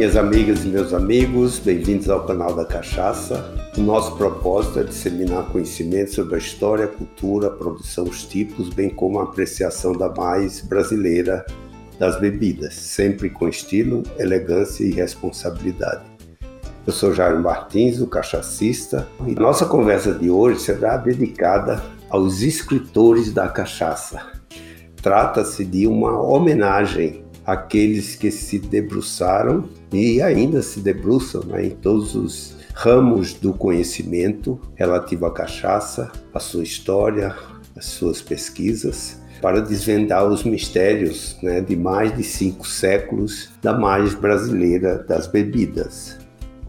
Minhas 0.00 0.16
amigas 0.16 0.64
e 0.64 0.68
meus 0.68 0.94
amigos, 0.94 1.58
bem-vindos 1.58 2.08
ao 2.08 2.24
canal 2.24 2.54
da 2.54 2.64
Cachaça. 2.64 3.54
O 3.76 3.82
nosso 3.82 4.16
propósito 4.16 4.78
é 4.78 4.82
disseminar 4.82 5.44
conhecimento 5.52 6.14
sobre 6.14 6.36
a 6.36 6.38
história, 6.38 6.86
cultura, 6.86 7.50
produção, 7.50 8.04
os 8.04 8.24
tipos, 8.24 8.70
bem 8.70 8.88
como 8.88 9.20
a 9.20 9.24
apreciação 9.24 9.92
da 9.92 10.08
mais 10.08 10.62
brasileira 10.62 11.44
das 11.98 12.18
bebidas, 12.18 12.72
sempre 12.72 13.28
com 13.28 13.46
estilo, 13.46 14.02
elegância 14.18 14.84
e 14.84 14.90
responsabilidade. 14.90 16.06
Eu 16.86 16.94
sou 16.94 17.12
Jair 17.12 17.38
Martins, 17.38 18.00
o 18.00 18.06
cachacista, 18.06 19.06
e 19.26 19.34
nossa 19.34 19.66
conversa 19.66 20.14
de 20.14 20.30
hoje 20.30 20.60
será 20.60 20.96
dedicada 20.96 21.84
aos 22.08 22.40
escritores 22.40 23.34
da 23.34 23.50
cachaça. 23.50 24.32
Trata-se 25.02 25.62
de 25.62 25.86
uma 25.86 26.18
homenagem 26.22 27.22
àqueles 27.50 28.14
que 28.14 28.30
se 28.30 28.58
debruçaram 28.58 29.68
e 29.92 30.22
ainda 30.22 30.62
se 30.62 30.80
debruçam 30.80 31.42
né, 31.42 31.66
em 31.66 31.70
todos 31.70 32.14
os 32.14 32.56
ramos 32.72 33.34
do 33.34 33.52
conhecimento 33.52 34.60
relativo 34.76 35.26
à 35.26 35.32
cachaça, 35.32 36.12
a 36.32 36.38
sua 36.38 36.62
história, 36.62 37.34
as 37.76 37.86
suas 37.86 38.22
pesquisas, 38.22 39.18
para 39.42 39.60
desvendar 39.60 40.24
os 40.26 40.44
mistérios 40.44 41.36
né, 41.42 41.60
de 41.60 41.74
mais 41.74 42.16
de 42.16 42.22
cinco 42.22 42.66
séculos 42.66 43.50
da 43.60 43.76
mais 43.76 44.14
brasileira 44.14 45.04
das 45.08 45.26
bebidas. 45.26 46.19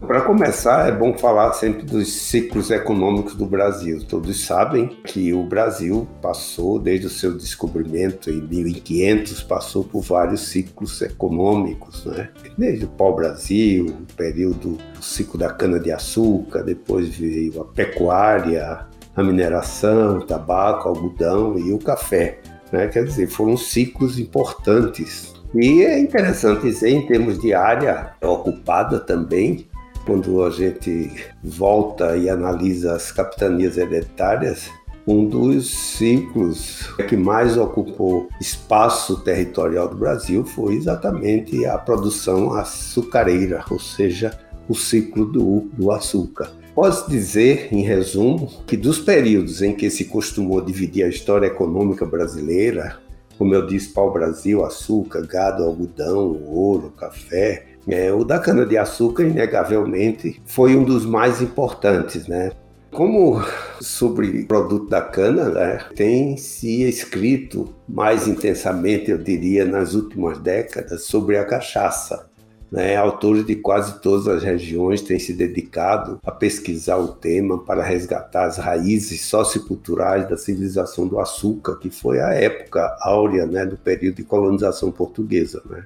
Para 0.06 0.20
começar, 0.22 0.88
é 0.88 0.92
bom 0.92 1.16
falar 1.16 1.52
sempre 1.52 1.84
dos 1.84 2.12
ciclos 2.12 2.70
econômicos 2.72 3.36
do 3.36 3.46
Brasil. 3.46 4.04
Todos 4.04 4.44
sabem 4.44 4.88
que 5.04 5.32
o 5.32 5.44
Brasil 5.44 6.08
passou, 6.20 6.78
desde 6.78 7.06
o 7.06 7.10
seu 7.10 7.36
descobrimento 7.36 8.28
em 8.28 8.40
1500, 8.40 9.44
passou 9.44 9.84
por 9.84 10.02
vários 10.02 10.48
ciclos 10.48 11.00
econômicos, 11.00 12.04
né? 12.04 12.30
Desde 12.58 12.84
o 12.84 12.88
pau-brasil, 12.88 13.86
o 13.86 14.14
período 14.16 14.76
do 14.92 15.02
ciclo 15.02 15.38
da 15.38 15.50
cana-de-açúcar, 15.50 16.62
depois 16.64 17.08
veio 17.08 17.60
a 17.60 17.64
pecuária, 17.64 18.86
a 19.14 19.22
mineração, 19.22 20.18
o 20.18 20.26
tabaco, 20.26 20.88
o 20.88 20.96
algodão 20.96 21.56
e 21.56 21.72
o 21.72 21.78
café. 21.78 22.40
Né? 22.72 22.88
Quer 22.88 23.04
dizer, 23.04 23.28
foram 23.28 23.56
ciclos 23.56 24.18
importantes. 24.18 25.32
E 25.54 25.82
é 25.82 25.98
interessante 25.98 26.62
dizer, 26.62 26.88
em 26.90 27.06
termos 27.06 27.38
de 27.38 27.52
área 27.54 28.14
ocupada 28.22 28.98
também, 28.98 29.68
quando 30.04 30.42
a 30.42 30.50
gente 30.50 31.10
volta 31.42 32.16
e 32.16 32.28
analisa 32.28 32.94
as 32.94 33.12
capitanias 33.12 33.76
hereditárias, 33.76 34.70
um 35.06 35.26
dos 35.26 35.68
ciclos 35.70 36.88
que 37.08 37.16
mais 37.16 37.56
ocupou 37.56 38.28
espaço 38.40 39.20
territorial 39.22 39.88
do 39.88 39.96
Brasil 39.96 40.44
foi 40.44 40.74
exatamente 40.74 41.64
a 41.66 41.76
produção 41.76 42.52
açucareira, 42.54 43.64
ou 43.70 43.80
seja, 43.80 44.38
o 44.68 44.74
ciclo 44.74 45.24
do, 45.24 45.68
do 45.72 45.90
açúcar. 45.90 46.52
Pode 46.74 47.08
dizer, 47.08 47.68
em 47.72 47.82
resumo, 47.82 48.48
que 48.66 48.76
dos 48.76 48.98
períodos 48.98 49.60
em 49.60 49.74
que 49.74 49.90
se 49.90 50.06
costumou 50.06 50.60
dividir 50.60 51.04
a 51.04 51.08
história 51.08 51.46
econômica 51.46 52.06
brasileira, 52.06 52.98
como 53.36 53.54
eu 53.54 53.66
disse, 53.66 53.88
pau-brasil, 53.88 54.64
açúcar, 54.64 55.26
gado, 55.26 55.64
algodão, 55.64 56.40
ouro, 56.46 56.90
café, 56.96 57.71
é, 57.86 58.12
o 58.12 58.24
da 58.24 58.38
cana-de-açúcar, 58.38 59.24
inegavelmente, 59.24 60.40
foi 60.46 60.76
um 60.76 60.84
dos 60.84 61.04
mais 61.04 61.40
importantes, 61.40 62.28
né? 62.28 62.52
Como 62.90 63.42
sobre 63.80 64.42
o 64.42 64.46
produto 64.46 64.88
da 64.88 65.00
cana, 65.00 65.48
né, 65.48 65.78
tem 65.96 66.36
se 66.36 66.82
escrito 66.82 67.74
mais 67.88 68.28
intensamente, 68.28 69.10
eu 69.10 69.16
diria, 69.16 69.64
nas 69.64 69.94
últimas 69.94 70.38
décadas, 70.38 71.04
sobre 71.04 71.38
a 71.38 71.44
cachaça. 71.44 72.28
Né? 72.70 72.96
Autores 72.96 73.46
de 73.46 73.56
quase 73.56 74.00
todas 74.00 74.28
as 74.28 74.42
regiões 74.42 75.00
têm 75.00 75.18
se 75.18 75.32
dedicado 75.32 76.18
a 76.22 76.30
pesquisar 76.30 76.98
o 76.98 77.08
tema 77.08 77.62
para 77.64 77.82
resgatar 77.82 78.44
as 78.44 78.58
raízes 78.58 79.22
socioculturais 79.26 80.28
da 80.28 80.36
civilização 80.36 81.06
do 81.06 81.18
açúcar, 81.18 81.76
que 81.76 81.90
foi 81.90 82.20
a 82.20 82.34
época 82.34 82.96
áurea 83.00 83.46
né, 83.46 83.64
do 83.64 83.76
período 83.76 84.16
de 84.16 84.24
colonização 84.24 84.90
portuguesa. 84.90 85.62
Né? 85.68 85.84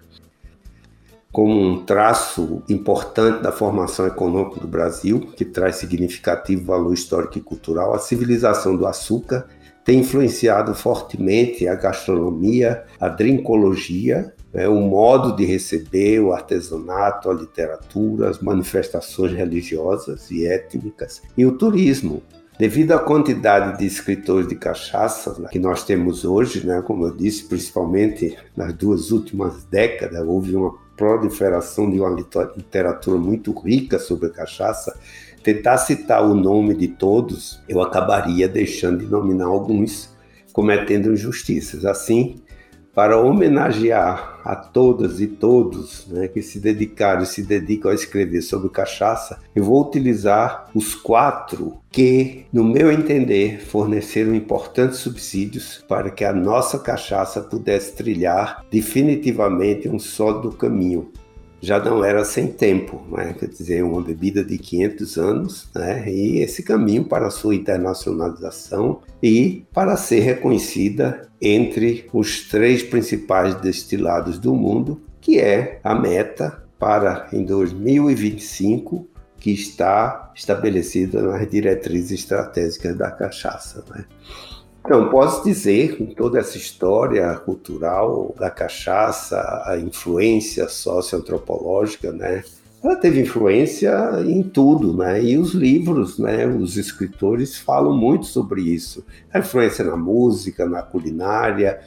Como 1.37 1.53
um 1.53 1.85
traço 1.85 2.63
importante 2.67 3.43
da 3.43 3.53
formação 3.53 4.07
econômica 4.07 4.59
do 4.59 4.67
Brasil, 4.67 5.21
que 5.37 5.45
traz 5.45 5.77
significativo 5.77 6.65
valor 6.65 6.95
histórico 6.95 7.37
e 7.37 7.43
cultural, 7.43 7.93
a 7.93 7.99
civilização 7.99 8.75
do 8.75 8.87
açúcar 8.87 9.47
tem 9.85 9.99
influenciado 9.99 10.75
fortemente 10.75 11.69
a 11.69 11.75
gastronomia, 11.75 12.85
a 12.99 13.11
drincologia, 13.11 14.33
né, 14.51 14.67
o 14.67 14.81
modo 14.81 15.37
de 15.37 15.45
receber, 15.45 16.21
o 16.21 16.33
artesanato, 16.33 17.29
a 17.29 17.35
literatura, 17.35 18.31
as 18.31 18.41
manifestações 18.41 19.33
religiosas 19.33 20.31
e 20.31 20.47
étnicas 20.47 21.21
e 21.37 21.45
o 21.45 21.53
turismo. 21.53 22.23
Devido 22.59 22.93
à 22.93 22.99
quantidade 22.99 23.77
de 23.77 23.85
escritores 23.85 24.49
de 24.49 24.57
cachaça 24.57 25.37
que 25.51 25.59
nós 25.59 25.85
temos 25.85 26.25
hoje, 26.25 26.67
né, 26.67 26.81
como 26.81 27.05
eu 27.05 27.15
disse, 27.15 27.45
principalmente 27.45 28.35
nas 28.57 28.73
duas 28.73 29.11
últimas 29.11 29.65
décadas, 29.65 30.27
houve 30.27 30.57
uma 30.57 30.86
proliferação 30.97 31.91
de 31.91 32.01
uma 32.01 32.11
literatura 32.57 33.19
muito 33.19 33.53
rica 33.53 33.99
sobre 33.99 34.31
cachaça, 34.31 34.99
tentar 35.43 35.79
citar 35.79 36.25
o 36.25 36.34
nome 36.34 36.75
de 36.75 36.89
todos, 36.89 37.61
eu 37.69 37.81
acabaria 37.81 38.49
deixando 38.49 38.99
de 38.99 39.07
nominar 39.07 39.47
alguns, 39.47 40.11
cometendo 40.53 41.12
injustiças. 41.12 41.84
Assim, 41.84 42.41
para 42.97 43.21
homenagear 43.21 44.41
a 44.43 44.57
todas 44.57 45.21
e 45.21 45.27
todos 45.27 46.07
né, 46.07 46.29
que 46.29 46.41
se 46.41 46.59
dedicaram 46.59 47.25
e 47.25 47.27
se 47.27 47.43
dedicam 47.43 47.91
a 47.91 47.95
escrever 47.95 48.41
sobre 48.41 48.71
cachaça, 48.71 49.39
eu 49.55 49.65
vou 49.65 49.87
utilizar 49.87 50.71
os 50.75 50.95
quatro 50.95 51.77
que, 51.91 52.47
no 52.51 52.65
meu 52.65 52.91
entender, 52.91 53.61
forneceram 53.61 54.34
importantes 54.34 55.01
subsídios 55.01 55.84
para 55.87 56.11
que 56.11 56.25
a 56.25 56.33
nossa 56.33 56.79
cachaça 56.79 57.43
pudesse 57.43 57.95
trilhar 57.95 58.65
definitivamente 58.71 59.91
um 59.91 59.99
sólido 59.99 60.51
caminho 60.53 61.13
já 61.61 61.78
não 61.78 62.05
era 62.05 62.25
sem 62.25 62.49
tempo, 62.49 63.03
né? 63.11 63.34
quer 63.39 63.49
dizer, 63.49 63.83
uma 63.83 64.03
bebida 64.03 64.44
de 64.44 64.59
500 64.59 65.17
anos, 65.17 65.69
né? 65.75 66.09
e 66.09 66.41
esse 66.41 66.62
caminho 66.62 67.05
para 67.05 67.31
sua 67.31 67.55
internacionalização 67.55 69.00
e 69.22 69.65
para 69.72 69.97
ser 69.97 70.21
reconhecida 70.21 71.28
entre 71.41 72.06
os 72.12 72.49
três 72.49 72.83
principais 72.83 73.55
destilados 73.56 74.39
do 74.39 74.55
mundo, 74.55 75.00
que 75.21 75.39
é 75.39 75.81
a 75.83 75.95
meta 75.95 76.62
para 76.78 77.28
em 77.33 77.45
2025 77.45 79.09
que 79.39 79.50
está 79.50 80.33
estabelecida 80.34 81.22
nas 81.22 81.49
diretrizes 81.49 82.21
estratégicas 82.21 82.97
da 82.97 83.11
cachaça. 83.11 83.84
Né? 83.91 84.05
Então, 84.87 85.09
posso 85.09 85.43
dizer, 85.43 85.99
com 85.99 86.07
toda 86.07 86.39
essa 86.39 86.57
história 86.57 87.35
cultural 87.39 88.33
da 88.39 88.49
cachaça, 88.49 89.37
a 89.67 89.77
influência 89.77 90.69
socioantropológica, 90.69 92.13
né? 92.13 92.45
Ela 92.85 92.95
teve 92.95 93.21
influência 93.21 93.93
em 94.25 94.45
tudo, 94.45 94.97
né? 94.97 95.21
E 95.21 95.37
os 95.37 95.53
livros, 95.55 96.21
né? 96.21 96.47
Os 96.47 96.77
escritores 96.77 97.59
falam 97.59 97.97
muito 97.97 98.27
sobre 98.27 98.63
isso. 98.63 99.05
A 99.35 99.41
influência 99.41 99.85
na 99.85 99.97
música, 99.97 100.65
na 100.67 100.83
culinária, 100.83 101.81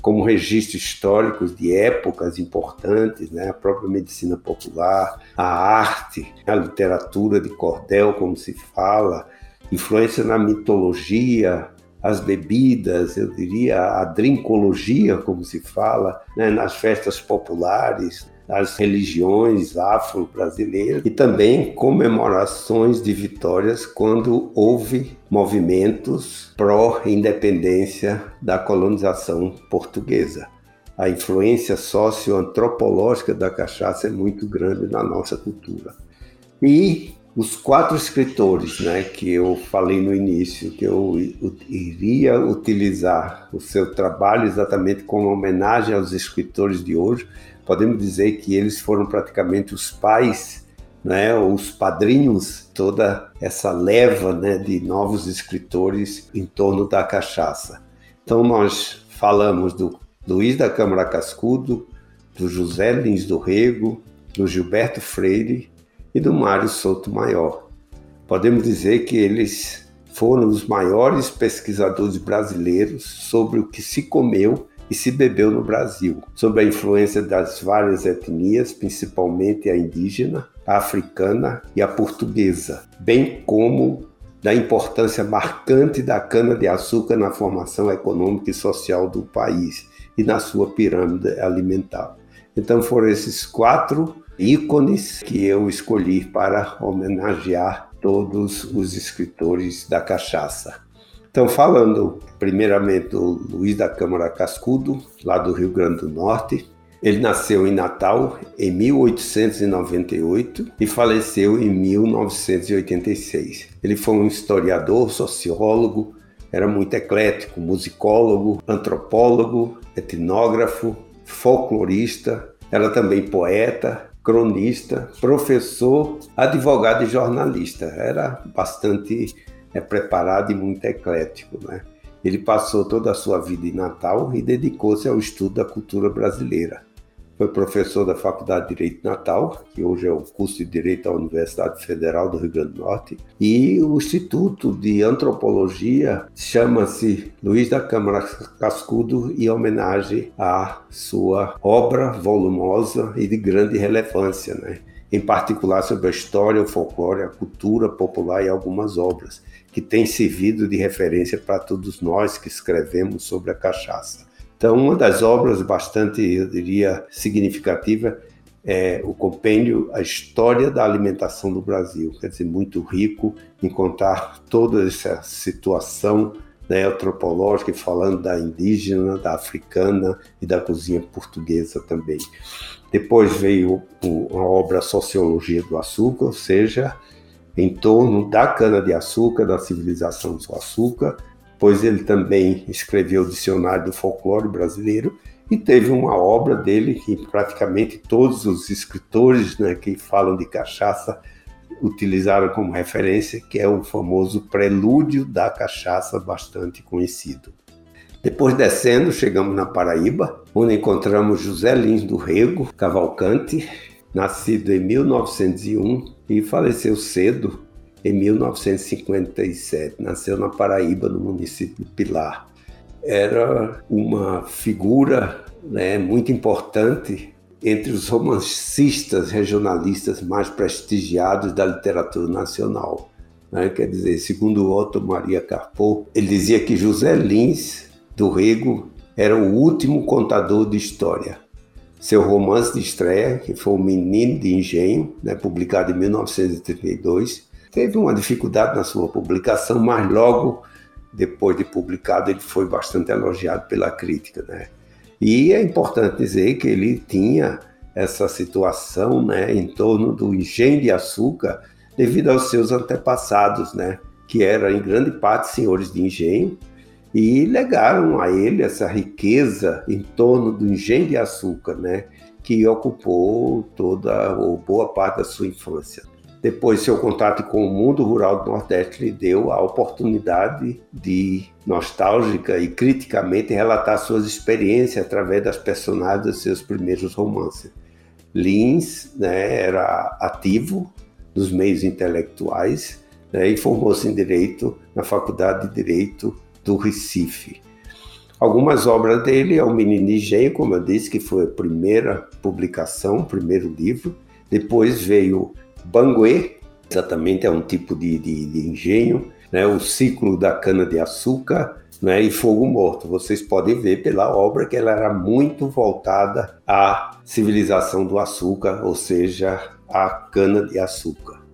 como 0.00 0.24
registros 0.24 0.82
históricos 0.82 1.54
de 1.54 1.76
épocas 1.76 2.38
importantes, 2.38 3.30
né? 3.30 3.50
A 3.50 3.54
própria 3.54 3.90
medicina 3.90 4.34
popular, 4.34 5.20
a 5.36 5.44
arte, 5.44 6.26
a 6.46 6.54
literatura 6.54 7.38
de 7.38 7.50
cordel, 7.50 8.14
como 8.14 8.34
se 8.34 8.54
fala, 8.54 9.28
influência 9.70 10.24
na 10.24 10.38
mitologia, 10.38 11.68
as 12.02 12.20
bebidas, 12.20 13.16
eu 13.16 13.30
diria 13.34 13.80
a 13.80 14.04
drincologia, 14.04 15.16
como 15.16 15.44
se 15.44 15.60
fala, 15.60 16.20
né, 16.36 16.50
nas 16.50 16.76
festas 16.76 17.20
populares, 17.20 18.30
nas 18.48 18.76
religiões 18.76 19.76
afro-brasileiras 19.76 21.02
e 21.04 21.10
também 21.10 21.74
comemorações 21.74 23.02
de 23.02 23.12
vitórias 23.12 23.84
quando 23.84 24.52
houve 24.54 25.18
movimentos 25.28 26.52
pró-independência 26.56 28.22
da 28.40 28.58
colonização 28.58 29.54
portuguesa. 29.68 30.46
A 30.96 31.10
influência 31.10 31.76
socioantropológica 31.76 33.34
da 33.34 33.50
cachaça 33.50 34.06
é 34.06 34.10
muito 34.10 34.46
grande 34.46 34.86
na 34.90 35.02
nossa 35.02 35.36
cultura. 35.36 35.94
E 36.62 37.15
os 37.36 37.54
quatro 37.54 37.94
escritores 37.94 38.80
né, 38.80 39.02
que 39.02 39.30
eu 39.30 39.56
falei 39.56 40.00
no 40.00 40.14
início, 40.14 40.70
que 40.70 40.86
eu 40.86 41.18
iria 41.68 42.40
utilizar 42.40 43.50
o 43.52 43.60
seu 43.60 43.94
trabalho 43.94 44.46
exatamente 44.46 45.02
como 45.02 45.28
homenagem 45.28 45.94
aos 45.94 46.12
escritores 46.12 46.82
de 46.82 46.96
hoje, 46.96 47.28
podemos 47.66 47.98
dizer 47.98 48.38
que 48.38 48.54
eles 48.54 48.80
foram 48.80 49.04
praticamente 49.04 49.74
os 49.74 49.90
pais, 49.90 50.66
né, 51.04 51.34
os 51.34 51.70
padrinhos, 51.70 52.70
toda 52.72 53.30
essa 53.38 53.70
leva 53.70 54.32
né, 54.32 54.56
de 54.56 54.80
novos 54.80 55.26
escritores 55.26 56.30
em 56.34 56.46
torno 56.46 56.88
da 56.88 57.04
cachaça. 57.04 57.82
Então 58.24 58.42
nós 58.42 59.04
falamos 59.10 59.74
do 59.74 60.00
Luiz 60.26 60.56
da 60.56 60.70
Câmara 60.70 61.04
Cascudo, 61.04 61.86
do 62.34 62.48
José 62.48 62.92
Lins 62.92 63.26
do 63.26 63.36
Rego, 63.36 64.02
do 64.34 64.46
Gilberto 64.46 65.02
Freire 65.02 65.75
e 66.16 66.20
do 66.20 66.32
Mário 66.32 66.66
Souto 66.66 67.12
Maior. 67.12 67.68
Podemos 68.26 68.64
dizer 68.64 69.00
que 69.00 69.18
eles 69.18 69.86
foram 70.14 70.48
os 70.48 70.66
maiores 70.66 71.28
pesquisadores 71.28 72.16
brasileiros 72.16 73.04
sobre 73.04 73.60
o 73.60 73.66
que 73.66 73.82
se 73.82 74.04
comeu 74.04 74.66
e 74.90 74.94
se 74.94 75.10
bebeu 75.10 75.50
no 75.50 75.62
Brasil, 75.62 76.22
sob 76.34 76.58
a 76.58 76.64
influência 76.64 77.20
das 77.20 77.60
várias 77.60 78.06
etnias, 78.06 78.72
principalmente 78.72 79.68
a 79.68 79.76
indígena, 79.76 80.48
a 80.66 80.78
africana 80.78 81.60
e 81.76 81.82
a 81.82 81.88
portuguesa, 81.88 82.84
bem 82.98 83.42
como 83.44 84.06
da 84.42 84.54
importância 84.54 85.22
marcante 85.22 86.00
da 86.00 86.18
cana-de-açúcar 86.18 87.18
na 87.18 87.30
formação 87.30 87.92
econômica 87.92 88.50
e 88.50 88.54
social 88.54 89.06
do 89.06 89.20
país 89.20 89.86
e 90.16 90.24
na 90.24 90.38
sua 90.38 90.70
pirâmide 90.70 91.38
alimentar. 91.40 92.16
Então 92.56 92.82
foram 92.82 93.08
esses 93.08 93.44
quatro 93.44 94.24
ícones 94.38 95.22
que 95.22 95.44
eu 95.44 95.68
escolhi 95.68 96.24
para 96.24 96.76
homenagear 96.80 97.90
todos 98.00 98.64
os 98.64 98.94
escritores 98.94 99.86
da 99.88 100.00
cachaça. 100.00 100.80
Então, 101.30 101.48
falando 101.48 102.18
primeiramente 102.38 103.08
do 103.08 103.46
Luiz 103.50 103.76
da 103.76 103.88
Câmara 103.88 104.30
Cascudo, 104.30 105.02
lá 105.24 105.38
do 105.38 105.52
Rio 105.52 105.70
Grande 105.70 106.00
do 106.00 106.08
Norte, 106.08 106.70
ele 107.02 107.18
nasceu 107.18 107.66
em 107.66 107.72
Natal 107.72 108.38
em 108.58 108.70
1898 108.70 110.72
e 110.80 110.86
faleceu 110.86 111.62
em 111.62 111.68
1986. 111.68 113.68
Ele 113.82 113.96
foi 113.96 114.14
um 114.14 114.26
historiador, 114.26 115.10
sociólogo, 115.10 116.14
era 116.50 116.66
muito 116.66 116.94
eclético, 116.94 117.60
musicólogo, 117.60 118.62
antropólogo, 118.66 119.76
etnógrafo, 119.94 120.96
folclorista, 121.24 122.56
era 122.70 122.88
também 122.90 123.22
poeta, 123.22 124.05
cronista, 124.26 125.08
professor, 125.20 126.18
advogado 126.36 127.04
e 127.04 127.06
jornalista. 127.06 127.84
Era 127.84 128.42
bastante 128.52 129.32
é, 129.72 129.80
preparado 129.80 130.50
e 130.50 130.54
muito 130.54 130.84
eclético, 130.84 131.56
né? 131.64 131.82
Ele 132.24 132.38
passou 132.38 132.84
toda 132.84 133.12
a 133.12 133.14
sua 133.14 133.38
vida 133.38 133.68
em 133.68 133.72
Natal 133.72 134.34
e 134.34 134.42
dedicou-se 134.42 135.08
ao 135.08 135.16
estudo 135.16 135.54
da 135.54 135.64
cultura 135.64 136.10
brasileira. 136.10 136.84
Foi 137.36 137.48
professor 137.48 138.06
da 138.06 138.14
Faculdade 138.14 138.68
de 138.68 138.74
Direito 138.74 139.06
Natal, 139.06 139.62
que 139.74 139.84
hoje 139.84 140.06
é 140.06 140.10
o 140.10 140.22
curso 140.22 140.56
de 140.56 140.64
Direito 140.64 141.04
da 141.04 141.12
Universidade 141.12 141.84
Federal 141.84 142.30
do 142.30 142.38
Rio 142.38 142.50
Grande 142.50 142.72
do 142.72 142.80
Norte, 142.80 143.18
e 143.38 143.78
o 143.82 143.98
Instituto 143.98 144.72
de 144.72 145.02
Antropologia 145.02 146.24
chama-se 146.34 147.30
Luiz 147.42 147.68
da 147.68 147.80
Câmara 147.80 148.22
Cascudo 148.58 149.34
em 149.36 149.50
homenagem 149.50 150.32
à 150.38 150.80
sua 150.88 151.56
obra 151.60 152.10
volumosa 152.12 153.12
e 153.16 153.26
de 153.26 153.36
grande 153.36 153.76
relevância, 153.76 154.54
né? 154.54 154.78
em 155.12 155.20
particular 155.20 155.82
sobre 155.82 156.06
a 156.08 156.10
história, 156.10 156.62
o 156.62 156.66
folclore, 156.66 157.22
a 157.22 157.28
cultura 157.28 157.88
popular 157.88 158.42
e 158.44 158.48
algumas 158.48 158.96
obras, 158.96 159.42
que 159.70 159.82
têm 159.82 160.06
servido 160.06 160.66
de 160.66 160.76
referência 160.76 161.38
para 161.38 161.58
todos 161.58 162.00
nós 162.00 162.38
que 162.38 162.48
escrevemos 162.48 163.24
sobre 163.24 163.50
a 163.50 163.54
cachaça. 163.54 164.25
Então, 164.56 164.74
uma 164.74 164.96
das 164.96 165.22
obras 165.22 165.60
bastante, 165.62 166.22
eu 166.22 166.48
diria, 166.48 167.04
significativa 167.10 168.18
é 168.64 169.00
o 169.04 169.14
compêndio 169.14 169.88
A 169.92 170.00
História 170.00 170.70
da 170.70 170.84
Alimentação 170.84 171.52
do 171.52 171.60
Brasil, 171.60 172.12
quer 172.20 172.28
dizer, 172.28 172.44
muito 172.44 172.80
rico 172.80 173.34
em 173.62 173.68
contar 173.68 174.40
toda 174.50 174.84
essa 174.84 175.22
situação 175.22 176.32
né, 176.68 176.84
antropológica, 176.84 177.72
falando 177.72 178.22
da 178.22 178.38
indígena, 178.38 179.18
da 179.18 179.34
africana 179.34 180.18
e 180.42 180.46
da 180.46 180.60
cozinha 180.60 181.00
portuguesa 181.00 181.80
também. 181.86 182.18
Depois 182.90 183.36
veio 183.36 183.82
a 184.02 184.36
obra 184.36 184.80
Sociologia 184.80 185.62
do 185.62 185.78
Açúcar, 185.78 186.26
ou 186.26 186.32
seja, 186.32 186.96
em 187.56 187.72
torno 187.72 188.28
da 188.28 188.46
cana-de-açúcar, 188.48 189.46
da 189.46 189.58
civilização 189.58 190.36
do 190.36 190.54
açúcar, 190.54 191.16
pois 191.58 191.84
ele 191.84 192.04
também 192.04 192.64
escreveu 192.68 193.22
o 193.22 193.28
Dicionário 193.28 193.86
do 193.86 193.92
Folclore 193.92 194.48
Brasileiro 194.48 195.18
e 195.50 195.56
teve 195.56 195.90
uma 195.90 196.16
obra 196.16 196.56
dele 196.56 196.94
que 196.94 197.16
praticamente 197.28 197.98
todos 197.98 198.46
os 198.46 198.68
escritores 198.68 199.58
né, 199.58 199.74
que 199.74 199.96
falam 199.96 200.36
de 200.36 200.44
cachaça 200.44 201.20
utilizaram 201.80 202.48
como 202.50 202.72
referência, 202.72 203.40
que 203.40 203.58
é 203.58 203.68
o 203.68 203.84
famoso 203.84 204.42
Prelúdio 204.50 205.24
da 205.24 205.50
Cachaça, 205.50 206.18
bastante 206.18 206.82
conhecido. 206.82 207.52
Depois 208.22 208.54
descendo, 208.54 209.12
chegamos 209.12 209.54
na 209.54 209.66
Paraíba, 209.66 210.42
onde 210.54 210.74
encontramos 210.74 211.40
José 211.40 211.74
Lins 211.74 212.02
do 212.02 212.16
Rego 212.16 212.72
Cavalcante, 212.74 213.68
nascido 214.12 214.72
em 214.72 214.80
1901 214.80 216.14
e 216.28 216.42
faleceu 216.42 216.96
cedo, 216.96 217.65
em 218.08 218.12
1957. 218.12 219.96
Nasceu 219.98 220.36
na 220.36 220.48
Paraíba, 220.48 221.08
no 221.08 221.18
município 221.18 221.84
de 221.84 221.90
Pilar. 221.90 222.48
Era 223.02 223.82
uma 223.88 224.42
figura 224.42 225.44
né, 225.62 225.98
muito 225.98 226.30
importante 226.30 227.34
entre 227.62 227.90
os 227.90 228.08
romancistas 228.08 229.30
regionalistas 229.30 230.22
mais 230.22 230.48
prestigiados 230.48 231.52
da 231.52 231.66
literatura 231.66 232.28
nacional. 232.28 233.10
Né? 233.50 233.68
Quer 233.70 233.88
dizer, 233.88 234.18
segundo 234.18 234.72
Otto 234.72 235.00
Maria 235.00 235.40
Carpo, 235.40 236.06
ele 236.14 236.28
dizia 236.28 236.60
que 236.60 236.76
José 236.76 237.14
Lins 237.14 237.86
do 238.14 238.30
Rego 238.30 238.90
era 239.16 239.36
o 239.36 239.54
último 239.54 240.04
contador 240.04 240.68
de 240.68 240.76
história. 240.76 241.38
Seu 241.98 242.22
romance 242.22 242.74
de 242.74 242.80
estreia, 242.80 243.38
que 243.38 243.56
foi 243.56 243.72
O 243.72 243.78
Menino 243.78 244.38
de 244.38 244.54
Engenho, 244.54 245.16
né, 245.22 245.34
publicado 245.34 245.90
em 245.90 245.98
1932, 245.98 247.48
teve 247.76 247.98
uma 247.98 248.14
dificuldade 248.14 248.74
na 248.74 248.82
sua 248.82 249.06
publicação, 249.06 249.78
mas 249.78 250.10
logo 250.10 250.62
depois 251.12 251.58
de 251.58 251.62
publicado 251.62 252.30
ele 252.30 252.40
foi 252.40 252.66
bastante 252.66 253.10
elogiado 253.10 253.68
pela 253.68 253.90
crítica, 253.90 254.42
né? 254.48 254.68
E 255.20 255.52
é 255.52 255.60
importante 255.60 256.16
dizer 256.16 256.54
que 256.54 256.68
ele 256.68 256.98
tinha 257.06 257.60
essa 257.94 258.28
situação, 258.28 259.22
né, 259.22 259.52
em 259.52 259.66
torno 259.66 260.14
do 260.14 260.34
engenho 260.34 260.80
de 260.80 260.90
açúcar 260.90 261.60
devido 261.98 262.30
aos 262.30 262.48
seus 262.48 262.72
antepassados, 262.72 263.74
né, 263.74 263.98
que 264.26 264.42
eram 264.42 264.70
em 264.70 264.80
grande 264.80 265.10
parte 265.10 265.48
senhores 265.48 265.92
de 265.92 266.00
engenho 266.00 266.58
e 267.14 267.44
legaram 267.44 268.18
a 268.20 268.30
ele 268.30 268.62
essa 268.62 268.86
riqueza 268.86 269.84
em 269.86 270.00
torno 270.02 270.50
do 270.50 270.66
engenho 270.66 271.08
de 271.08 271.16
açúcar, 271.18 271.74
né, 271.74 272.06
que 272.42 272.66
ocupou 272.66 273.64
toda 273.76 274.34
ou 274.38 274.56
boa 274.56 274.94
parte 274.94 275.18
da 275.18 275.24
sua 275.24 275.46
infância. 275.46 276.15
Depois, 276.46 276.82
seu 276.82 276.96
contato 276.98 277.42
com 277.42 277.66
o 277.66 277.68
mundo 277.68 278.04
rural 278.04 278.44
do 278.44 278.52
Nordeste 278.52 279.04
lhe 279.04 279.10
deu 279.10 279.50
a 279.50 279.60
oportunidade 279.60 280.80
de, 280.92 281.46
nostálgica 281.66 282.56
e 282.56 282.68
criticamente, 282.68 283.52
relatar 283.52 283.98
suas 283.98 284.24
experiências 284.24 285.04
através 285.04 285.42
das 285.42 285.56
personagens 285.56 286.24
dos 286.24 286.42
seus 286.42 286.62
primeiros 286.62 287.14
romances. 287.14 287.72
Lins 288.32 289.12
né, 289.16 289.60
era 289.60 290.16
ativo 290.20 290.88
nos 291.34 291.50
meios 291.50 291.82
intelectuais 291.82 293.04
né, 293.32 293.48
e 293.48 293.56
formou-se 293.56 294.06
em 294.06 294.14
Direito 294.14 294.78
na 294.94 295.02
Faculdade 295.02 295.66
de 295.66 295.74
Direito 295.74 296.32
do 296.62 296.76
Recife. 296.76 297.60
Algumas 298.38 298.86
obras 298.86 299.24
dele 299.24 299.56
é 299.56 299.64
O 299.64 299.74
Menino 299.74 300.10
Engenho, 300.10 300.52
como 300.52 300.76
eu 300.76 300.84
disse, 300.84 301.10
que 301.10 301.18
foi 301.18 301.42
a 301.42 301.48
primeira 301.48 302.28
publicação, 302.40 303.16
o 303.16 303.24
primeiro 303.24 303.68
livro. 303.68 304.14
Depois 304.48 305.02
veio 305.02 305.52
Banguê, 305.84 306.56
exatamente 306.90 307.46
é 307.46 307.50
um 307.50 307.60
tipo 307.60 307.94
de, 307.94 308.18
de, 308.18 308.46
de 308.46 308.68
engenho, 308.68 309.32
né? 309.50 309.66
o 309.66 309.80
ciclo 309.80 310.36
da 310.36 310.52
cana-de-açúcar 310.52 311.76
né? 312.00 312.20
e 312.20 312.30
fogo 312.30 312.66
morto. 312.66 313.08
Vocês 313.08 313.42
podem 313.42 313.80
ver 313.80 314.02
pela 314.02 314.34
obra 314.34 314.66
que 314.66 314.76
ela 314.76 314.92
era 314.92 315.12
muito 315.12 315.68
voltada 315.68 316.58
à 316.66 317.18
civilização 317.24 318.04
do 318.04 318.18
açúcar, 318.18 318.84
ou 318.84 318.94
seja, 318.94 319.60
à 319.88 320.08
cana-de-açúcar. 320.08 321.44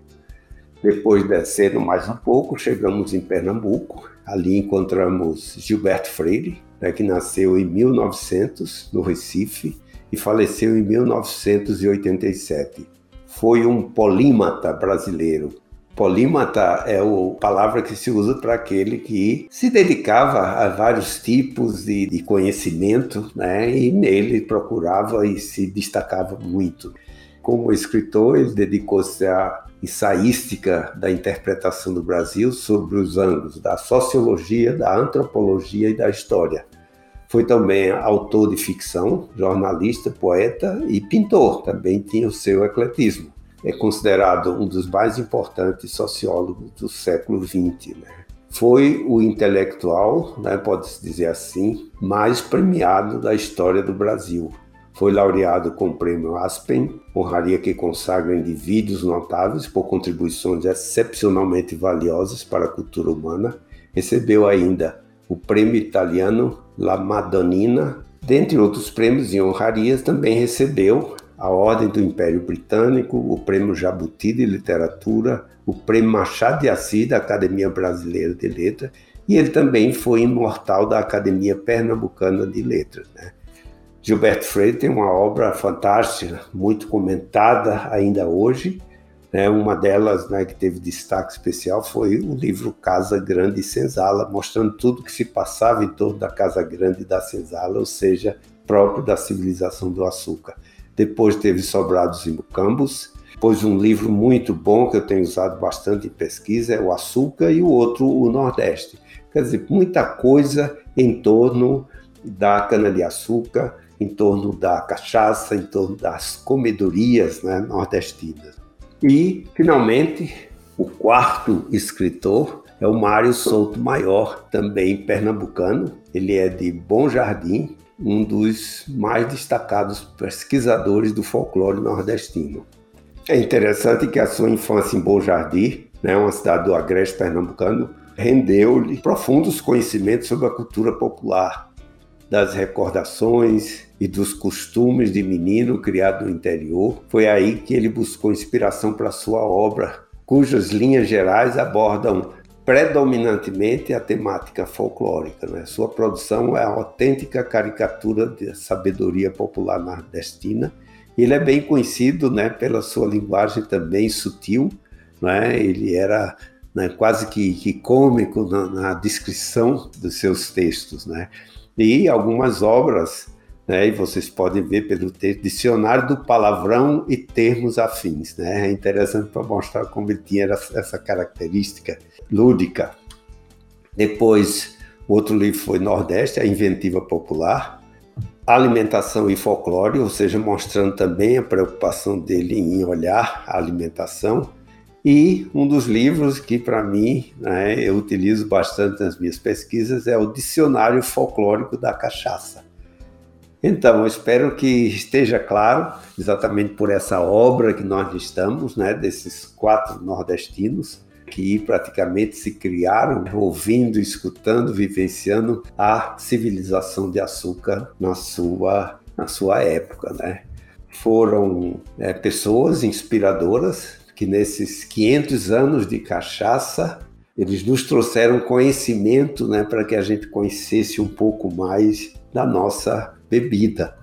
Depois 0.83 1.26
descendo 1.29 1.81
mais 1.81 2.09
um 2.09 2.17
pouco, 2.17 2.59
chegamos 2.59 3.14
em 3.14 3.21
Pernambuco. 3.21 4.11
Ali 4.26 4.59
encontramos 4.59 5.55
Gilberto 5.59 6.09
Freire, 6.09 6.61
né, 6.81 6.91
que 6.91 7.02
nasceu 7.02 7.59
em 7.59 7.64
1900 7.64 8.91
no 8.93 9.00
Recife 9.00 9.81
e 10.11 10.17
faleceu 10.17 10.76
em 10.76 10.83
1987 10.83 12.88
foi 13.33 13.65
um 13.67 13.83
polímata 13.83 14.73
brasileiro. 14.73 15.55
Polímata 15.97 16.85
é 16.87 16.99
a 16.99 17.41
palavra 17.41 17.83
que 17.83 17.97
se 17.97 18.11
usa 18.11 18.35
para 18.35 18.55
aquele 18.55 18.99
que 18.99 19.47
se 19.51 19.71
dedicava 19.71 20.41
a 20.41 20.69
vários 20.69 21.21
tipos 21.21 21.85
de, 21.85 22.07
de 22.07 22.23
conhecimento, 22.23 23.31
né? 23.35 23.71
E 23.71 23.91
nele 23.91 24.43
procurava 24.43 25.27
e 25.27 25.39
se 25.39 25.67
destacava 25.67 26.39
muito. 26.41 26.95
Como 27.43 27.73
escritor, 27.73 28.39
ele 28.39 28.55
dedicou-se 28.55 29.27
à 29.27 29.65
ensaística 29.83 30.93
da 30.97 31.11
interpretação 31.11 31.93
do 31.93 32.03
Brasil 32.03 32.53
sobre 32.53 32.99
os 32.99 33.19
ângulos 33.19 33.59
da 33.59 33.77
sociologia, 33.77 34.77
da 34.77 34.97
antropologia 34.97 35.91
e 35.91 35.97
da 35.97 36.09
história 36.09 36.65
Foi 37.33 37.45
também 37.47 37.91
autor 37.91 38.51
de 38.51 38.59
ficção, 38.59 39.31
jornalista, 39.35 40.11
poeta 40.11 40.85
e 40.87 41.01
pintor. 41.01 41.62
Também 41.62 41.99
tinha 41.99 42.29
o 42.29 42.31
seu 42.31 42.62
ecletismo. 42.62 43.33
É 43.65 43.73
considerado 43.73 44.53
um 44.53 44.67
dos 44.67 44.87
mais 44.87 45.19
importantes 45.19 45.93
sociólogos 45.93 46.71
do 46.73 46.91
século 46.91 47.43
XX. 47.43 47.97
Né? 47.97 48.07
Foi 48.51 49.03
o 49.09 49.23
intelectual, 49.23 50.35
né, 50.43 50.59
pode-se 50.59 51.03
dizer 51.03 51.25
assim, 51.25 51.91
mais 52.03 52.43
premiado 52.43 53.19
da 53.19 53.33
história 53.33 53.83
do 53.83 53.95
Brasil. 53.95 54.53
Foi 54.93 55.11
laureado 55.11 55.73
com 55.73 55.89
o 55.89 55.95
prêmio 55.95 56.37
Aspen, 56.37 57.01
honraria 57.17 57.59
que 57.59 57.73
consagra 57.73 58.37
indivíduos 58.37 59.03
notáveis 59.03 59.67
por 59.67 59.85
contribuições 59.85 60.67
excepcionalmente 60.67 61.75
valiosas 61.75 62.45
para 62.45 62.67
a 62.67 62.69
cultura 62.69 63.11
humana. 63.11 63.57
Recebeu 63.95 64.47
ainda 64.47 65.03
o 65.27 65.35
prêmio 65.35 65.77
italiano 65.77 66.62
La 66.79 66.97
Madonnina, 66.97 67.99
dentre 68.21 68.59
outros 68.59 68.91
prêmios 68.91 69.33
e 69.35 69.41
honrarias, 69.41 70.02
também 70.02 70.38
recebeu 70.38 71.17
a 71.37 71.49
Ordem 71.50 71.88
do 71.88 72.00
Império 72.00 72.41
Britânico, 72.41 73.17
o 73.17 73.38
Prêmio 73.38 73.75
Jabuti 73.75 74.33
de 74.33 74.47
Literatura, 74.47 75.45
o 75.67 75.75
Prêmio 75.75 76.11
Machado 76.11 76.61
de 76.61 76.69
Assis 76.69 77.09
da 77.09 77.17
Academia 77.17 77.69
Brasileira 77.69 78.35
de 78.35 78.49
Letras, 78.49 78.91
e 79.29 79.37
ele 79.37 79.50
também 79.50 79.93
foi 79.93 80.23
imortal 80.23 80.87
da 80.87 80.99
Academia 80.99 81.57
Pernambucana 81.57 82.47
de 82.47 82.62
Letras. 82.62 83.09
Né? 83.14 83.33
Gilberto 84.00 84.45
Freire 84.45 84.76
tem 84.76 84.91
uma 84.91 85.12
obra 85.12 85.52
fantástica, 85.52 86.41
muito 86.52 86.88
comentada 86.88 87.88
ainda 87.91 88.26
hoje. 88.26 88.81
Né? 89.33 89.49
Uma 89.49 89.75
delas 89.75 90.29
né, 90.29 90.45
que 90.45 90.55
teve 90.55 90.79
destaque 90.79 91.33
especial 91.33 91.83
foi 91.83 92.19
o 92.19 92.35
livro 92.35 92.73
Casa 92.73 93.19
Grande 93.19 93.61
e 93.61 93.65
Senzala, 93.65 94.29
mostrando 94.29 94.73
tudo 94.73 95.03
que 95.03 95.11
se 95.11 95.25
passava 95.25 95.85
em 95.85 95.89
torno 95.89 96.19
da 96.19 96.29
Casa 96.29 96.62
Grande 96.62 97.03
e 97.03 97.07
da 97.07 97.21
Senzala, 97.21 97.79
ou 97.79 97.87
seja, 97.87 98.37
próprio 98.67 99.05
da 99.05 99.17
civilização 99.17 99.91
do 99.91 100.05
açúcar. 100.05 100.57
Depois 100.95 101.37
teve 101.37 101.62
Sobrados 101.62 102.27
e 102.27 102.31
Mucambos, 102.31 103.12
depois 103.43 103.65
um 103.65 103.77
livro 103.77 104.09
muito 104.09 104.55
bom 104.55 104.89
que 104.89 104.97
eu 104.97 105.05
tenho 105.05 105.23
usado 105.23 105.59
bastante 105.59 106.07
em 106.07 106.11
pesquisa 106.11 106.75
é 106.75 106.81
o 106.81 106.93
Açúcar 106.93 107.51
e 107.51 107.61
o 107.61 107.67
outro 107.67 108.07
o 108.07 108.31
Nordeste. 108.31 108.97
Quer 109.33 109.43
dizer, 109.43 109.67
muita 109.69 110.05
coisa 110.05 110.79
em 110.97 111.21
torno 111.21 111.89
da 112.23 112.61
cana-de-açúcar, 112.61 113.79
em 113.99 114.09
torno 114.09 114.55
da 114.55 114.81
cachaça, 114.83 115.57
em 115.57 115.62
torno 115.62 115.97
das 115.97 116.37
comedorias 116.37 117.43
né, 117.43 117.59
nordestinas. 117.59 118.62
E, 119.02 119.47
finalmente, 119.54 120.49
o 120.78 120.85
quarto 120.85 121.66
escritor 121.73 122.62
é 122.80 122.87
o 122.87 122.94
Mário 122.94 123.32
Souto 123.32 123.78
Maior, 123.78 124.49
também 124.50 125.04
pernambucano. 125.04 125.99
Ele 126.14 126.37
é 126.37 126.49
de 126.49 126.71
Bom 126.71 127.09
Jardim, 127.09 127.76
um 127.99 128.25
dos 128.25 128.85
mais 128.88 129.26
destacados 129.28 130.00
pesquisadores 130.00 131.12
do 131.12 131.23
folclore 131.23 131.80
nordestino. 131.80 132.66
É 133.28 133.37
interessante 133.37 134.06
que 134.06 134.18
a 134.18 134.26
sua 134.26 134.50
infância 134.50 134.97
em 134.97 135.00
Bom 135.00 135.21
Jardim, 135.21 135.85
né, 136.02 136.16
uma 136.16 136.32
cidade 136.32 136.64
do 136.64 136.75
agreste 136.75 137.16
pernambucano, 137.16 137.90
rendeu-lhe 138.16 138.99
profundos 138.99 139.61
conhecimentos 139.61 140.28
sobre 140.28 140.47
a 140.47 140.50
cultura 140.50 140.92
popular, 140.92 141.72
das 142.33 142.55
recordações 142.55 143.83
e 144.01 144.09
dos 144.09 144.33
costumes 144.33 145.12
de 145.12 145.23
menino 145.23 145.83
criado 145.83 146.25
no 146.25 146.31
interior. 146.31 147.05
Foi 147.09 147.29
aí 147.29 147.57
que 147.57 147.75
ele 147.75 147.91
buscou 147.91 148.33
inspiração 148.33 148.95
para 148.95 149.11
sua 149.11 149.41
obra, 149.41 150.03
cujas 150.25 150.71
linhas 150.71 151.07
gerais 151.07 151.59
abordam 151.59 152.33
predominantemente 152.65 153.93
a 153.93 154.01
temática 154.01 154.65
folclórica. 154.65 155.47
Né? 155.47 155.67
Sua 155.67 155.91
produção 155.91 156.57
é 156.57 156.65
a 156.65 156.69
autêntica 156.69 157.45
caricatura 157.45 158.25
da 158.25 158.55
sabedoria 158.55 159.31
popular 159.31 159.79
nordestina. 159.79 160.73
Ele 161.19 161.35
é 161.35 161.39
bem 161.39 161.61
conhecido 161.61 162.31
né, 162.31 162.49
pela 162.49 162.81
sua 162.81 163.09
linguagem 163.09 163.62
também 163.62 164.09
sutil. 164.09 164.71
Né? 165.21 165.62
Ele 165.62 165.95
era 165.95 166.35
né, 166.75 166.89
quase 166.89 167.27
que, 167.27 167.53
que 167.53 167.75
cômico 167.75 168.49
na, 168.49 168.69
na, 168.69 168.95
descrição 168.95 169.91
dos 169.99 170.19
seus 170.19 170.51
textos. 170.51 171.05
Né? 171.05 171.29
E 171.76 172.09
algumas 172.09 172.62
obras, 172.62 173.29
né, 173.67 173.87
e 173.87 173.91
vocês 173.91 174.29
podem 174.29 174.62
ver 174.62 174.83
pelo 174.83 175.11
texto, 175.11 175.43
Dicionário 175.43 176.09
do 176.09 176.25
Palavrão 176.25 177.05
e 177.09 177.17
Termos 177.17 177.79
Afins. 177.79 178.37
Né? 178.37 178.69
É 178.69 178.71
interessante 178.71 179.31
para 179.31 179.43
mostrar 179.43 179.87
como 179.87 180.11
ele 180.11 180.21
tinha 180.25 180.47
essa 180.47 180.99
característica 180.99 181.99
lúdica. 182.31 182.93
Depois, 183.97 184.76
outro 185.09 185.37
livro 185.37 185.61
foi 185.61 185.79
Nordeste, 185.79 186.41
a 186.41 186.47
Inventiva 186.47 187.00
Popular, 187.00 187.83
Alimentação 188.47 189.31
e 189.31 189.37
Folclore, 189.37 190.00
ou 190.00 190.11
seja, 190.11 190.38
mostrando 190.38 190.97
também 190.97 191.38
a 191.38 191.43
preocupação 191.43 192.19
dele 192.19 192.59
em 192.59 192.85
olhar 192.85 193.45
a 193.47 193.57
alimentação. 193.57 194.50
E 195.04 195.50
um 195.52 195.66
dos 195.66 195.87
livros 195.87 196.38
que, 196.38 196.59
para 196.59 196.82
mim, 196.85 197.32
né, 197.38 197.75
eu 197.80 197.97
utilizo 197.97 198.47
bastante 198.47 199.02
nas 199.02 199.18
minhas 199.18 199.37
pesquisas 199.37 200.06
é 200.06 200.16
o 200.16 200.32
Dicionário 200.32 201.02
Folclórico 201.02 201.76
da 201.76 201.92
Cachaça. 201.92 202.64
Então, 203.61 204.06
espero 204.06 204.54
que 204.54 204.66
esteja 204.66 205.38
claro, 205.38 205.92
exatamente 206.18 206.75
por 206.75 206.90
essa 206.90 207.21
obra 207.21 207.75
que 207.75 207.82
nós 207.82 208.14
estamos, 208.14 208.76
né, 208.76 208.94
desses 208.94 209.44
quatro 209.44 210.04
nordestinos, 210.04 211.04
que 211.26 211.59
praticamente 211.61 212.37
se 212.37 212.52
criaram 212.54 213.25
ouvindo, 213.32 213.99
escutando, 213.99 214.73
vivenciando 214.73 215.62
a 215.78 216.16
civilização 216.18 217.11
de 217.11 217.18
açúcar 217.18 217.90
na 217.99 218.14
sua, 218.14 219.00
na 219.16 219.26
sua 219.26 219.62
época, 219.62 220.12
né? 220.12 220.42
Foram 220.90 221.80
é, 221.99 222.12
pessoas 222.12 222.85
inspiradoras 222.85 224.01
que 224.14 224.26
nesses 224.26 224.85
500 224.85 225.50
anos 225.50 225.87
de 225.87 225.99
cachaça 225.99 227.00
eles 227.37 227.64
nos 227.64 227.85
trouxeram 227.85 228.40
conhecimento, 228.40 229.49
né, 229.49 229.64
para 229.64 229.85
que 229.85 229.97
a 229.97 230.02
gente 230.02 230.26
conhecesse 230.28 231.00
um 231.00 231.09
pouco 231.09 231.52
mais 231.52 232.14
da 232.33 232.47
nossa 232.47 233.14
bebida. 233.31 233.97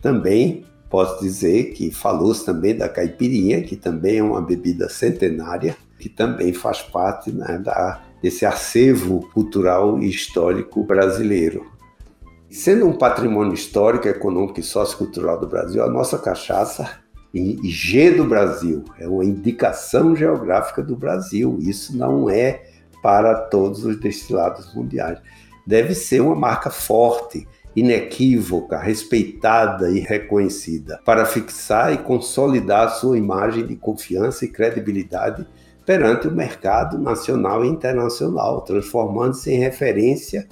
Também 0.00 0.64
posso 0.90 1.22
dizer 1.22 1.72
que 1.72 1.90
falou-se 1.90 2.44
também 2.44 2.76
da 2.76 2.88
caipirinha, 2.88 3.62
que 3.62 3.76
também 3.76 4.18
é 4.18 4.22
uma 4.22 4.42
bebida 4.42 4.88
centenária, 4.88 5.76
que 5.98 6.08
também 6.08 6.52
faz 6.52 6.82
parte 6.82 7.30
né, 7.30 7.58
da, 7.64 8.02
desse 8.20 8.44
acervo 8.44 9.28
cultural 9.32 10.00
e 10.00 10.08
histórico 10.10 10.82
brasileiro. 10.82 11.70
Sendo 12.50 12.86
um 12.86 12.92
patrimônio 12.92 13.54
histórico, 13.54 14.08
econômico 14.08 14.60
e 14.60 14.62
sociocultural 14.62 15.40
do 15.40 15.46
Brasil, 15.46 15.82
a 15.82 15.88
nossa 15.88 16.18
cachaça 16.18 17.01
em 17.34 17.64
G 17.64 18.10
do 18.10 18.24
Brasil 18.24 18.84
é 18.98 19.08
uma 19.08 19.24
indicação 19.24 20.14
geográfica 20.14 20.82
do 20.82 20.94
Brasil. 20.94 21.58
Isso 21.60 21.96
não 21.96 22.28
é 22.28 22.64
para 23.02 23.34
todos 23.34 23.84
os 23.84 23.98
destilados 23.98 24.74
mundiais. 24.74 25.18
Deve 25.66 25.94
ser 25.94 26.20
uma 26.20 26.34
marca 26.34 26.70
forte, 26.70 27.48
inequívoca, 27.74 28.78
respeitada 28.78 29.90
e 29.90 30.00
reconhecida, 30.00 31.00
para 31.04 31.24
fixar 31.24 31.92
e 31.92 31.98
consolidar 31.98 32.90
sua 32.90 33.16
imagem 33.16 33.66
de 33.66 33.76
confiança 33.76 34.44
e 34.44 34.48
credibilidade 34.48 35.46
perante 35.86 36.28
o 36.28 36.32
mercado 36.32 36.98
nacional 36.98 37.64
e 37.64 37.68
internacional, 37.68 38.60
transformando-se 38.60 39.50
em 39.50 39.58
referência 39.58 40.46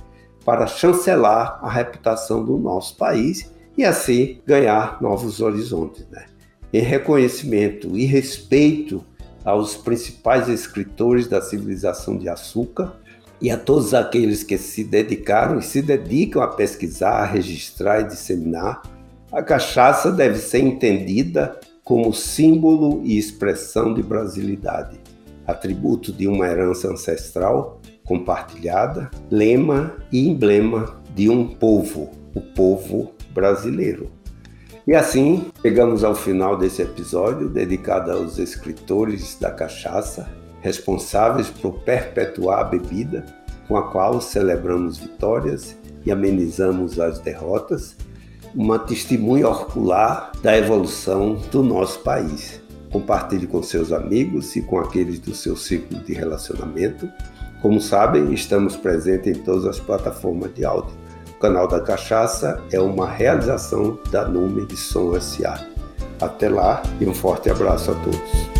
para 0.45 0.67
chancelar 0.67 1.59
a 1.63 1.71
reputação 1.71 2.45
do 2.45 2.57
nosso 2.57 2.97
país 2.97 3.53
e 3.77 3.85
assim 3.85 4.41
ganhar 4.47 5.01
novos 5.01 5.41
horizontes. 5.41 6.07
Né? 6.11 6.25
Em 6.73 6.81
reconhecimento 6.81 7.97
e 7.97 8.05
respeito 8.05 9.05
aos 9.45 9.77
principais 9.77 10.49
escritores 10.49 11.27
da 11.27 11.41
civilização 11.41 12.17
de 12.17 12.29
açúcar 12.29 12.97
e 13.41 13.50
a 13.50 13.57
todos 13.57 13.95
aqueles 13.95 14.43
que 14.43 14.59
se 14.59 14.85
dedicaram 14.85 15.59
e 15.59 15.62
se 15.62 15.81
dedicam 15.83 16.43
a 16.43 16.49
pesquisar, 16.49 17.23
a 17.23 17.25
registrar 17.25 18.00
e 18.00 18.05
disseminar, 18.05 18.83
a 19.33 19.43
cachaça 19.43 20.12
deve 20.12 20.39
ser 20.39 20.61
entendida 20.61 21.59
como 21.83 22.12
símbolo 22.12 23.00
e 23.05 23.19
expressão 23.19 23.95
de 23.95 24.03
brasilidade 24.03 25.00
atributo 25.50 26.12
de 26.12 26.27
uma 26.27 26.47
herança 26.47 26.89
ancestral 26.89 27.81
compartilhada, 28.05 29.11
lema 29.31 29.97
e 30.11 30.29
emblema 30.29 31.00
de 31.15 31.29
um 31.29 31.47
povo, 31.47 32.11
o 32.35 32.41
povo 32.41 33.12
brasileiro. 33.33 34.11
E 34.87 34.95
assim, 34.95 35.51
chegamos 35.61 36.03
ao 36.03 36.15
final 36.15 36.57
desse 36.57 36.81
episódio 36.81 37.49
dedicado 37.49 38.11
aos 38.11 38.39
escritores 38.39 39.37
da 39.39 39.51
cachaça, 39.51 40.29
responsáveis 40.63 41.49
por 41.49 41.81
perpetuar 41.81 42.61
a 42.61 42.65
bebida 42.65 43.25
com 43.69 43.77
a 43.77 43.83
qual 43.83 44.21
celebramos 44.21 44.99
vitórias 44.99 45.77
e 46.05 46.11
amenizamos 46.11 46.99
as 46.99 47.19
derrotas, 47.19 47.97
uma 48.55 48.79
testemunha 48.79 49.47
orcular 49.47 50.33
da 50.43 50.57
evolução 50.57 51.35
do 51.53 51.63
nosso 51.63 52.01
país. 52.01 52.61
Compartilhe 52.91 53.47
com 53.47 53.63
seus 53.63 53.93
amigos 53.93 54.57
e 54.57 54.63
com 54.63 54.81
aqueles 54.81 55.21
do 55.21 55.35
seu 55.35 55.57
círculo 55.57 56.03
de 56.03 56.13
relacionamento. 56.15 57.09
Como 57.63 57.81
sabem, 57.81 58.33
estamos 58.33 58.77
presentes 58.77 59.37
em 59.37 59.43
todas 59.43 59.67
as 59.67 59.79
plataformas 59.79 60.53
de 60.53 60.65
áudio. 60.65 61.00
Canal 61.40 61.66
da 61.66 61.80
Cachaça 61.80 62.62
é 62.70 62.78
uma 62.78 63.09
realização 63.09 63.99
da 64.11 64.28
Nume 64.28 64.66
de 64.66 64.76
Som 64.76 65.16
S.A. 65.16 65.59
Até 66.20 66.50
lá 66.50 66.82
e 67.00 67.06
um 67.06 67.14
forte 67.14 67.49
abraço 67.49 67.92
a 67.92 67.94
todos. 67.94 68.60